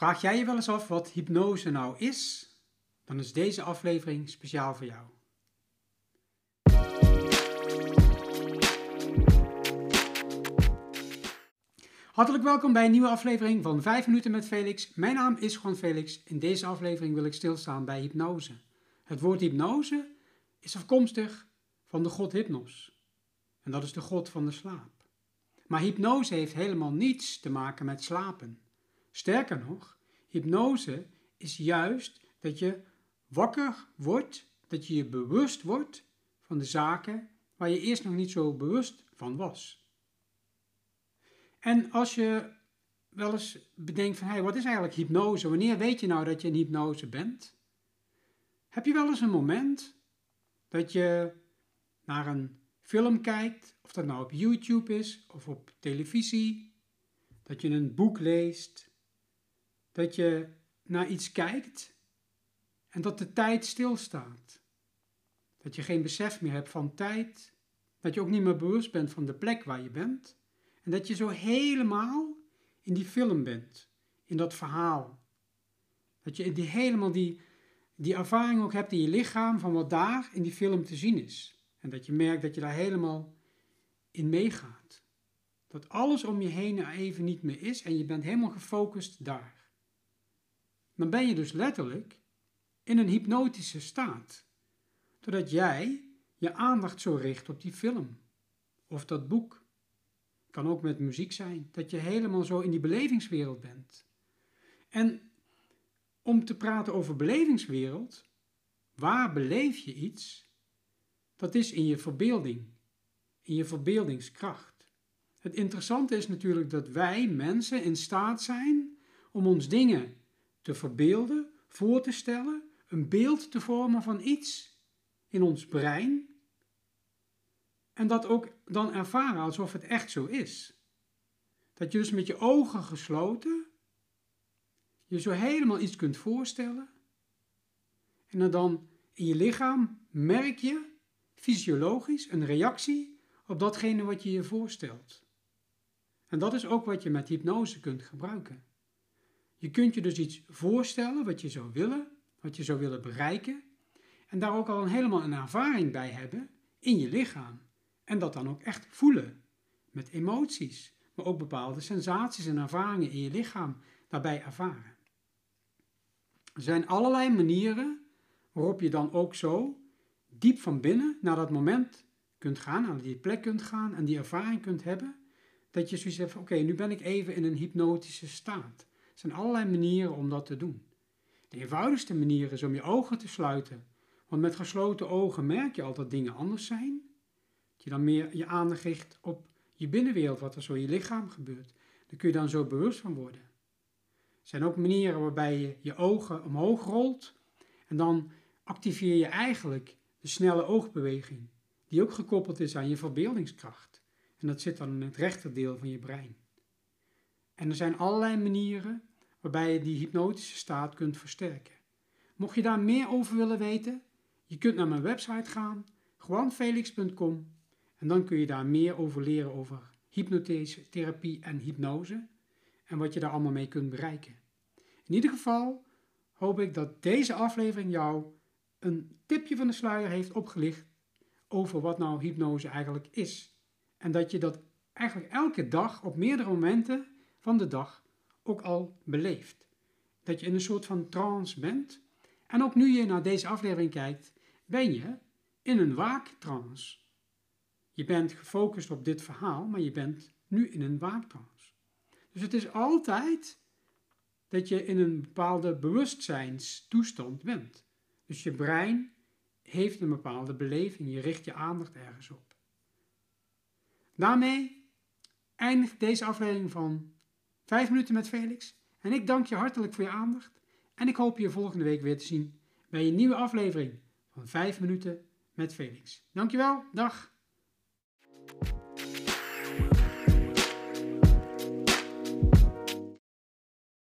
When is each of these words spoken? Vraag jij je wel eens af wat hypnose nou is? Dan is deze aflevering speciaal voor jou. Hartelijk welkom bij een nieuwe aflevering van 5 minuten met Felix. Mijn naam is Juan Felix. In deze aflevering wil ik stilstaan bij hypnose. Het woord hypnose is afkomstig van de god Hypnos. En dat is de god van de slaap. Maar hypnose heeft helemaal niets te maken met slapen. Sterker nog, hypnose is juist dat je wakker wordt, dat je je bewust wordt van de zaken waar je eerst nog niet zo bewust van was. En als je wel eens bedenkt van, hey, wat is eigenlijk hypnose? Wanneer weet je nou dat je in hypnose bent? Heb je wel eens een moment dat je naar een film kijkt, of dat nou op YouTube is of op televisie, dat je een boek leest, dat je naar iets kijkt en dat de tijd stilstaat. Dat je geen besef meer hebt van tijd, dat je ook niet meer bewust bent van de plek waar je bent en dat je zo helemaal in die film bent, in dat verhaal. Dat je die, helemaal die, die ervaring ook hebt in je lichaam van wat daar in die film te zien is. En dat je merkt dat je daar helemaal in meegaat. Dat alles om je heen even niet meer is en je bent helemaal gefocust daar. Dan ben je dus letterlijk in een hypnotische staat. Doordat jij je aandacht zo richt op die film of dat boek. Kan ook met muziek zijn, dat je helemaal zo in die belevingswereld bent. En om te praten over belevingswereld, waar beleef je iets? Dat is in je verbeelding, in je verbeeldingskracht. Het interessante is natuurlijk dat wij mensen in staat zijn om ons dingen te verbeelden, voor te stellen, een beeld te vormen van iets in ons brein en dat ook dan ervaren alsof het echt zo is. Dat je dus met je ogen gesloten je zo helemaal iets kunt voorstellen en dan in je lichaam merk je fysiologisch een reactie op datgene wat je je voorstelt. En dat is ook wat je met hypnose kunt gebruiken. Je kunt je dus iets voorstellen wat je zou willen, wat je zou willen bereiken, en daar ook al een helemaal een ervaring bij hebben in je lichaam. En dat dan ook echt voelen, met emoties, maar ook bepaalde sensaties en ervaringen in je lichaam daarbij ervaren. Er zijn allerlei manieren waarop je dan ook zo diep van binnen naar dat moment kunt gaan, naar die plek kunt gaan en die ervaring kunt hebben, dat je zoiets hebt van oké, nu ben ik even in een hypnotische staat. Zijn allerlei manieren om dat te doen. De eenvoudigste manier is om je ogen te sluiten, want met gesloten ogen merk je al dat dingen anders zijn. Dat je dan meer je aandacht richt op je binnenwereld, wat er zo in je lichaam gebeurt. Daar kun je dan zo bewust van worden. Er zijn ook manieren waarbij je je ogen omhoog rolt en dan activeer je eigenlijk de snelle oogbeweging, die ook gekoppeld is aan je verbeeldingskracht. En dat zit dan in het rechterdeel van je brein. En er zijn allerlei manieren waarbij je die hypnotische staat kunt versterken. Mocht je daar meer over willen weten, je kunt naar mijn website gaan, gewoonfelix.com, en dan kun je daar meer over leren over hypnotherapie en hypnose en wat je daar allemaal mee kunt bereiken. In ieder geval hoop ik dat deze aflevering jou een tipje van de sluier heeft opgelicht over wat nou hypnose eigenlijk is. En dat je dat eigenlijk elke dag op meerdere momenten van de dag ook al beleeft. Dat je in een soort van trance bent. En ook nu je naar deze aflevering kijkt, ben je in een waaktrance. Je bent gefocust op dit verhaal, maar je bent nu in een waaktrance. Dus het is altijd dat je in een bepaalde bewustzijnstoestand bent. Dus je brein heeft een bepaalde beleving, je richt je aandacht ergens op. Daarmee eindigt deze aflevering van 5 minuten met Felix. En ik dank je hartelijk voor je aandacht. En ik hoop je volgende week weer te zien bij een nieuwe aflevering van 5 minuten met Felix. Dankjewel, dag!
Vraag 0.00 0.20
jij 0.20 0.38
je 0.38 0.44
wel 0.44 0.54
eens 0.54 0.68
af 0.68 0.88
wat 0.88 1.10
hypnose 1.10 1.70
nou 1.70 1.98
is? 1.98 2.50
Dan 3.04 3.18
is 3.18 3.32
deze 3.32 3.62
aflevering 3.62 4.28
speciaal 4.28 4.74
voor 4.74 4.86
jou. 4.86 5.06
Hartelijk 12.12 12.44
welkom 12.44 12.72
bij 12.72 12.84
een 12.84 12.90
nieuwe 12.90 13.08
aflevering 13.08 13.62
van 13.62 13.82
5 13.82 14.06
minuten 14.06 14.30
met 14.30 14.46
Felix. 14.46 14.94
Mijn 14.94 15.14
naam 15.14 15.36
is 15.36 15.58
Juan 15.62 15.76
Felix. 15.76 16.22
In 16.24 16.38
deze 16.38 16.66
aflevering 16.66 17.14
wil 17.14 17.24
ik 17.24 17.34
stilstaan 17.34 17.84
bij 17.84 18.00
hypnose. 18.00 18.52
Het 19.04 19.20
woord 19.20 19.40
hypnose 19.40 20.16
is 20.58 20.76
afkomstig 20.76 21.46
van 21.86 22.02
de 22.02 22.08
god 22.08 22.32
Hypnos. 22.32 23.00
En 23.62 23.70
dat 23.70 23.82
is 23.82 23.92
de 23.92 24.00
god 24.00 24.28
van 24.28 24.44
de 24.44 24.52
slaap. 24.52 25.08
Maar 25.66 25.80
hypnose 25.80 26.34
heeft 26.34 26.54
helemaal 26.54 26.92
niets 26.92 27.40
te 27.40 27.50
maken 27.50 27.86
met 27.86 28.02
slapen. 28.02 28.60
Sterker 29.12 29.58
nog, 29.58 29.98
hypnose 30.30 31.06
is 31.36 31.56
juist 31.56 32.20
dat 32.40 32.58
je 32.58 32.80
wakker 33.26 33.88
wordt, 33.96 34.46
dat 34.66 34.86
je 34.86 34.94
je 34.94 35.04
bewust 35.04 35.62
wordt 35.62 36.04
van 36.40 36.58
de 36.58 36.64
zaken 36.64 37.28
waar 37.56 37.70
je 37.70 37.80
eerst 37.80 38.04
nog 38.04 38.14
niet 38.14 38.30
zo 38.30 38.54
bewust 38.54 39.04
van 39.14 39.36
was. 39.36 39.88
En 41.58 41.90
als 41.90 42.14
je 42.14 42.52
wel 43.08 43.32
eens 43.32 43.58
bedenkt 43.74 44.18
van, 44.18 44.28
hey, 44.28 44.42
wat 44.42 44.56
is 44.56 44.64
eigenlijk 44.64 44.94
hypnose? 44.94 45.48
Wanneer 45.48 45.78
weet 45.78 46.00
je 46.00 46.06
nou 46.06 46.24
dat 46.24 46.40
je 46.40 46.48
in 46.48 46.54
hypnose 46.54 47.06
bent? 47.06 47.58
Heb 48.68 48.86
je 48.86 48.92
wel 48.92 49.08
eens 49.08 49.20
een 49.20 49.30
moment 49.30 49.96
dat 50.68 50.92
je 50.92 51.32
naar 52.04 52.26
een 52.26 52.60
film 52.80 53.20
kijkt, 53.20 53.76
of 53.82 53.92
dat 53.92 54.06
nou 54.06 54.22
op 54.22 54.30
YouTube 54.30 54.94
is 54.94 55.26
of 55.28 55.48
op 55.48 55.72
televisie, 55.78 56.74
dat 57.42 57.60
je 57.60 57.68
een 57.68 57.94
boek 57.94 58.18
leest, 58.18 58.89
dat 59.92 60.14
je 60.14 60.48
naar 60.82 61.08
iets 61.08 61.32
kijkt 61.32 61.94
en 62.88 63.00
dat 63.00 63.18
de 63.18 63.32
tijd 63.32 63.64
stilstaat. 63.64 64.62
Dat 65.58 65.74
je 65.74 65.82
geen 65.82 66.02
besef 66.02 66.40
meer 66.40 66.52
hebt 66.52 66.68
van 66.68 66.94
tijd, 66.94 67.54
dat 68.00 68.14
je 68.14 68.20
ook 68.20 68.28
niet 68.28 68.42
meer 68.42 68.56
bewust 68.56 68.92
bent 68.92 69.10
van 69.10 69.24
de 69.26 69.34
plek 69.34 69.64
waar 69.64 69.82
je 69.82 69.90
bent 69.90 70.38
en 70.82 70.90
dat 70.90 71.06
je 71.06 71.14
zo 71.14 71.28
helemaal 71.28 72.36
in 72.80 72.94
die 72.94 73.04
film 73.04 73.44
bent, 73.44 73.90
in 74.24 74.36
dat 74.36 74.54
verhaal. 74.54 75.22
Dat 76.22 76.36
je 76.36 76.52
die, 76.52 76.64
helemaal 76.64 77.12
die, 77.12 77.40
die 77.94 78.14
ervaring 78.14 78.62
ook 78.62 78.72
hebt 78.72 78.92
in 78.92 79.00
je 79.00 79.08
lichaam 79.08 79.58
van 79.58 79.72
wat 79.72 79.90
daar 79.90 80.30
in 80.32 80.42
die 80.42 80.52
film 80.52 80.84
te 80.84 80.96
zien 80.96 81.22
is. 81.24 81.64
En 81.78 81.90
dat 81.90 82.06
je 82.06 82.12
merkt 82.12 82.42
dat 82.42 82.54
je 82.54 82.60
daar 82.60 82.72
helemaal 82.72 83.34
in 84.10 84.28
meegaat. 84.28 85.04
Dat 85.68 85.88
alles 85.88 86.24
om 86.24 86.40
je 86.40 86.48
heen 86.48 86.88
even 86.90 87.24
niet 87.24 87.42
meer 87.42 87.62
is 87.62 87.82
en 87.82 87.98
je 87.98 88.04
bent 88.04 88.24
helemaal 88.24 88.50
gefocust 88.50 89.24
daar. 89.24 89.59
Dan 91.00 91.10
ben 91.10 91.26
je 91.26 91.34
dus 91.34 91.52
letterlijk 91.52 92.18
in 92.82 92.98
een 92.98 93.08
hypnotische 93.08 93.80
staat. 93.80 94.46
Doordat 95.20 95.50
jij 95.50 96.04
je 96.36 96.54
aandacht 96.54 97.00
zo 97.00 97.14
richt 97.14 97.48
op 97.48 97.60
die 97.60 97.72
film 97.72 98.20
of 98.86 99.04
dat 99.04 99.28
boek. 99.28 99.64
Kan 100.50 100.68
ook 100.68 100.82
met 100.82 100.98
muziek 100.98 101.32
zijn, 101.32 101.68
dat 101.72 101.90
je 101.90 101.96
helemaal 101.96 102.42
zo 102.42 102.60
in 102.60 102.70
die 102.70 102.80
belevingswereld 102.80 103.60
bent. 103.60 104.08
En 104.88 105.32
om 106.22 106.44
te 106.44 106.56
praten 106.56 106.94
over 106.94 107.16
belevingswereld, 107.16 108.30
waar 108.94 109.32
beleef 109.32 109.78
je 109.78 109.94
iets? 109.94 110.52
Dat 111.36 111.54
is 111.54 111.72
in 111.72 111.86
je 111.86 111.98
verbeelding, 111.98 112.74
in 113.42 113.54
je 113.54 113.64
verbeeldingskracht. 113.64 114.86
Het 115.38 115.54
interessante 115.54 116.16
is 116.16 116.28
natuurlijk 116.28 116.70
dat 116.70 116.88
wij 116.88 117.28
mensen 117.28 117.82
in 117.82 117.96
staat 117.96 118.42
zijn 118.42 118.98
om 119.32 119.46
ons 119.46 119.68
dingen 119.68 120.18
te 120.70 120.76
verbeelden, 120.76 121.50
voor 121.68 122.02
te 122.02 122.12
stellen, 122.12 122.62
een 122.88 123.08
beeld 123.08 123.50
te 123.50 123.60
vormen 123.60 124.02
van 124.02 124.20
iets 124.20 124.78
in 125.28 125.42
ons 125.42 125.66
brein 125.66 126.28
en 127.92 128.06
dat 128.06 128.26
ook 128.26 128.48
dan 128.64 128.92
ervaren 128.92 129.40
alsof 129.40 129.72
het 129.72 129.84
echt 129.84 130.10
zo 130.10 130.24
is. 130.24 130.80
Dat 131.74 131.92
je 131.92 131.98
dus 131.98 132.10
met 132.10 132.26
je 132.26 132.36
ogen 132.36 132.82
gesloten 132.82 133.66
je 135.06 135.20
zo 135.20 135.30
helemaal 135.30 135.80
iets 135.80 135.96
kunt 135.96 136.16
voorstellen 136.16 136.88
en 138.26 138.50
dan 138.50 138.88
in 139.12 139.26
je 139.26 139.34
lichaam 139.34 140.06
merk 140.10 140.58
je 140.58 140.98
fysiologisch 141.34 142.30
een 142.30 142.44
reactie 142.44 143.20
op 143.46 143.58
datgene 143.58 144.02
wat 144.02 144.22
je 144.22 144.30
je 144.30 144.42
voorstelt. 144.42 145.22
En 146.26 146.38
dat 146.38 146.54
is 146.54 146.66
ook 146.66 146.84
wat 146.84 147.02
je 147.02 147.10
met 147.10 147.28
hypnose 147.28 147.80
kunt 147.80 148.02
gebruiken. 148.02 148.69
Je 149.60 149.70
kunt 149.70 149.94
je 149.94 150.00
dus 150.00 150.18
iets 150.18 150.42
voorstellen 150.48 151.24
wat 151.24 151.40
je 151.40 151.48
zou 151.48 151.70
willen, 151.72 152.08
wat 152.40 152.56
je 152.56 152.64
zou 152.64 152.78
willen 152.78 153.02
bereiken, 153.02 153.62
en 154.28 154.38
daar 154.38 154.56
ook 154.56 154.68
al 154.68 154.82
een 154.82 154.88
helemaal 154.88 155.22
een 155.22 155.32
ervaring 155.32 155.92
bij 155.92 156.08
hebben 156.08 156.50
in 156.78 156.98
je 156.98 157.08
lichaam. 157.08 157.60
En 158.04 158.18
dat 158.18 158.32
dan 158.32 158.48
ook 158.48 158.62
echt 158.62 158.86
voelen, 158.90 159.42
met 159.90 160.08
emoties, 160.08 160.94
maar 161.14 161.26
ook 161.26 161.38
bepaalde 161.38 161.80
sensaties 161.80 162.46
en 162.46 162.58
ervaringen 162.58 163.10
in 163.10 163.22
je 163.22 163.30
lichaam 163.30 163.76
daarbij 164.08 164.42
ervaren. 164.42 164.96
Er 166.54 166.62
zijn 166.62 166.86
allerlei 166.86 167.30
manieren 167.30 168.00
waarop 168.52 168.80
je 168.80 168.90
dan 168.90 169.12
ook 169.12 169.34
zo 169.34 169.80
diep 170.28 170.58
van 170.58 170.80
binnen 170.80 171.18
naar 171.20 171.36
dat 171.36 171.50
moment 171.50 172.04
kunt 172.38 172.58
gaan, 172.58 172.82
naar 172.82 173.02
die 173.02 173.16
plek 173.16 173.42
kunt 173.42 173.62
gaan 173.62 173.94
en 173.94 174.04
die 174.04 174.16
ervaring 174.16 174.62
kunt 174.62 174.84
hebben, 174.84 175.16
dat 175.70 175.90
je 175.90 175.96
zoiets 175.96 176.18
hebt 176.18 176.32
van 176.32 176.40
oké, 176.40 176.54
nu 176.54 176.74
ben 176.74 176.90
ik 176.90 177.00
even 177.00 177.34
in 177.34 177.44
een 177.44 177.56
hypnotische 177.56 178.28
staat. 178.28 178.88
Zijn 179.14 179.32
allerlei 179.32 179.70
manieren 179.70 180.16
om 180.16 180.28
dat 180.28 180.46
te 180.46 180.56
doen. 180.56 180.82
De 181.48 181.60
eenvoudigste 181.60 182.14
manier 182.14 182.52
is 182.52 182.62
om 182.62 182.74
je 182.74 182.82
ogen 182.82 183.18
te 183.18 183.28
sluiten, 183.28 183.86
want 184.28 184.42
met 184.42 184.56
gesloten 184.56 185.08
ogen 185.08 185.46
merk 185.46 185.76
je 185.76 185.82
al 185.82 185.94
dat 185.94 186.10
dingen 186.10 186.34
anders 186.34 186.66
zijn. 186.66 187.02
Dat 187.74 187.84
je 187.84 187.90
dan 187.90 188.04
meer 188.04 188.36
je 188.36 188.46
aandacht 188.46 188.82
richt 188.82 189.18
op 189.20 189.48
je 189.74 189.88
binnenwereld, 189.88 190.40
wat 190.40 190.56
er 190.56 190.62
zo 190.62 190.74
in 190.74 190.80
je 190.80 190.88
lichaam 190.88 191.28
gebeurt. 191.28 191.72
Daar 192.06 192.18
kun 192.18 192.28
je 192.28 192.34
dan 192.34 192.48
zo 192.48 192.64
bewust 192.64 193.00
van 193.00 193.14
worden. 193.14 193.40
Er 193.40 194.48
zijn 194.48 194.64
ook 194.64 194.76
manieren 194.76 195.20
waarbij 195.20 195.58
je 195.58 195.76
je 195.80 195.96
ogen 195.96 196.44
omhoog 196.44 196.84
rolt 196.84 197.34
en 197.86 197.96
dan 197.96 198.30
activeer 198.64 199.16
je 199.16 199.26
eigenlijk 199.26 199.96
de 200.18 200.28
snelle 200.28 200.64
oogbeweging, 200.64 201.48
die 201.86 202.02
ook 202.02 202.12
gekoppeld 202.12 202.60
is 202.60 202.76
aan 202.76 202.88
je 202.88 202.96
verbeeldingskracht. 202.96 204.02
En 204.38 204.46
dat 204.46 204.60
zit 204.60 204.76
dan 204.76 204.92
in 204.92 205.02
het 205.02 205.16
rechterdeel 205.16 205.76
van 205.78 205.88
je 205.88 205.98
brein. 205.98 206.36
En 207.60 207.68
er 207.68 207.74
zijn 207.74 207.98
allerlei 207.98 208.36
manieren 208.36 209.02
waarbij 209.40 209.72
je 209.72 209.80
die 209.80 209.98
hypnotische 209.98 210.56
staat 210.56 210.94
kunt 210.94 211.18
versterken. 211.18 211.74
Mocht 212.36 212.54
je 212.54 212.62
daar 212.62 212.80
meer 212.80 213.08
over 213.08 213.36
willen 213.36 213.58
weten, 213.58 214.02
je 214.44 214.58
kunt 214.58 214.74
naar 214.74 214.88
mijn 214.88 215.02
website 215.02 215.50
gaan, 215.50 215.86
gewoonfelix.com, 216.16 217.52
en 217.96 218.08
dan 218.08 218.24
kun 218.24 218.38
je 218.38 218.46
daar 218.46 218.66
meer 218.66 218.98
over 218.98 219.22
leren 219.22 219.54
over 219.54 219.90
hypnotherapie 220.08 221.40
en 221.40 221.58
hypnose 221.58 222.26
en 222.84 222.98
wat 222.98 223.12
je 223.14 223.20
daar 223.20 223.30
allemaal 223.30 223.52
mee 223.52 223.68
kunt 223.68 223.90
bereiken. 223.90 224.34
In 225.04 225.14
ieder 225.14 225.30
geval 225.30 225.84
hoop 226.32 226.60
ik 226.60 226.74
dat 226.74 227.02
deze 227.02 227.34
aflevering 227.34 227.90
jou 227.90 228.24
een 228.78 229.18
tipje 229.26 229.56
van 229.56 229.66
de 229.66 229.72
sluier 229.72 230.08
heeft 230.08 230.32
opgelicht 230.32 230.86
over 231.48 231.80
wat 231.80 231.98
nou 231.98 232.20
hypnose 232.20 232.68
eigenlijk 232.68 233.08
is. 233.10 233.58
En 233.96 234.10
dat 234.10 234.30
je 234.30 234.38
dat 234.38 234.62
eigenlijk 234.92 235.32
elke 235.32 235.68
dag 235.68 236.04
op 236.04 236.16
meerdere 236.16 236.48
momenten 236.48 237.18
van 237.40 237.58
de 237.58 237.66
dag 237.66 238.04
ook 238.42 238.60
al 238.60 238.98
beleeft. 239.04 239.66
Dat 240.22 240.40
je 240.40 240.46
in 240.46 240.54
een 240.54 240.60
soort 240.60 240.86
van 240.86 241.08
trance 241.08 241.60
bent. 241.60 242.02
En 242.46 242.62
ook 242.62 242.74
nu 242.74 242.88
je 242.88 243.06
naar 243.06 243.22
deze 243.22 243.48
aflevering 243.48 243.90
kijkt, 243.90 244.32
ben 244.64 244.92
je 244.92 245.18
in 245.62 245.78
een 245.78 245.94
waaktrance. 245.94 246.98
Je 247.92 248.04
bent 248.04 248.32
gefocust 248.32 248.90
op 248.90 249.04
dit 249.04 249.22
verhaal, 249.22 249.66
maar 249.66 249.80
je 249.80 249.92
bent 249.92 250.32
nu 250.46 250.68
in 250.68 250.80
een 250.80 250.98
waaktrance. 250.98 251.72
Dus 252.32 252.42
het 252.42 252.54
is 252.54 252.72
altijd 252.72 253.58
dat 254.48 254.68
je 254.68 254.84
in 254.84 254.98
een 254.98 255.20
bepaalde 255.20 255.76
bewustzijnstoestand 255.76 257.42
bent. 257.42 257.86
Dus 258.26 258.42
je 258.42 258.52
brein 258.52 259.12
heeft 259.62 260.00
een 260.00 260.08
bepaalde 260.08 260.54
beleving, 260.54 261.12
je 261.12 261.20
richt 261.20 261.44
je 261.44 261.54
aandacht 261.54 261.96
ergens 261.96 262.30
op. 262.30 262.54
Daarmee 264.14 264.90
eindigt 265.56 266.00
deze 266.00 266.24
aflevering 266.24 266.70
van 266.70 267.12
5 267.70 267.90
minuten 267.90 268.14
met 268.14 268.28
Felix. 268.28 268.76
En 269.00 269.12
ik 269.12 269.26
dank 269.26 269.46
je 269.46 269.54
hartelijk 269.54 269.94
voor 269.94 270.04
je 270.04 270.10
aandacht. 270.10 270.60
En 270.94 271.08
ik 271.08 271.16
hoop 271.16 271.38
je 271.38 271.50
volgende 271.50 271.84
week 271.84 272.02
weer 272.02 272.18
te 272.18 272.24
zien 272.24 272.60
bij 272.88 273.06
een 273.06 273.14
nieuwe 273.14 273.34
aflevering 273.34 273.98
van 274.28 274.46
5 274.46 274.80
minuten 274.80 275.26
met 275.54 275.74
Felix. 275.74 276.26
Dankjewel, 276.32 276.84
dag! 276.92 277.32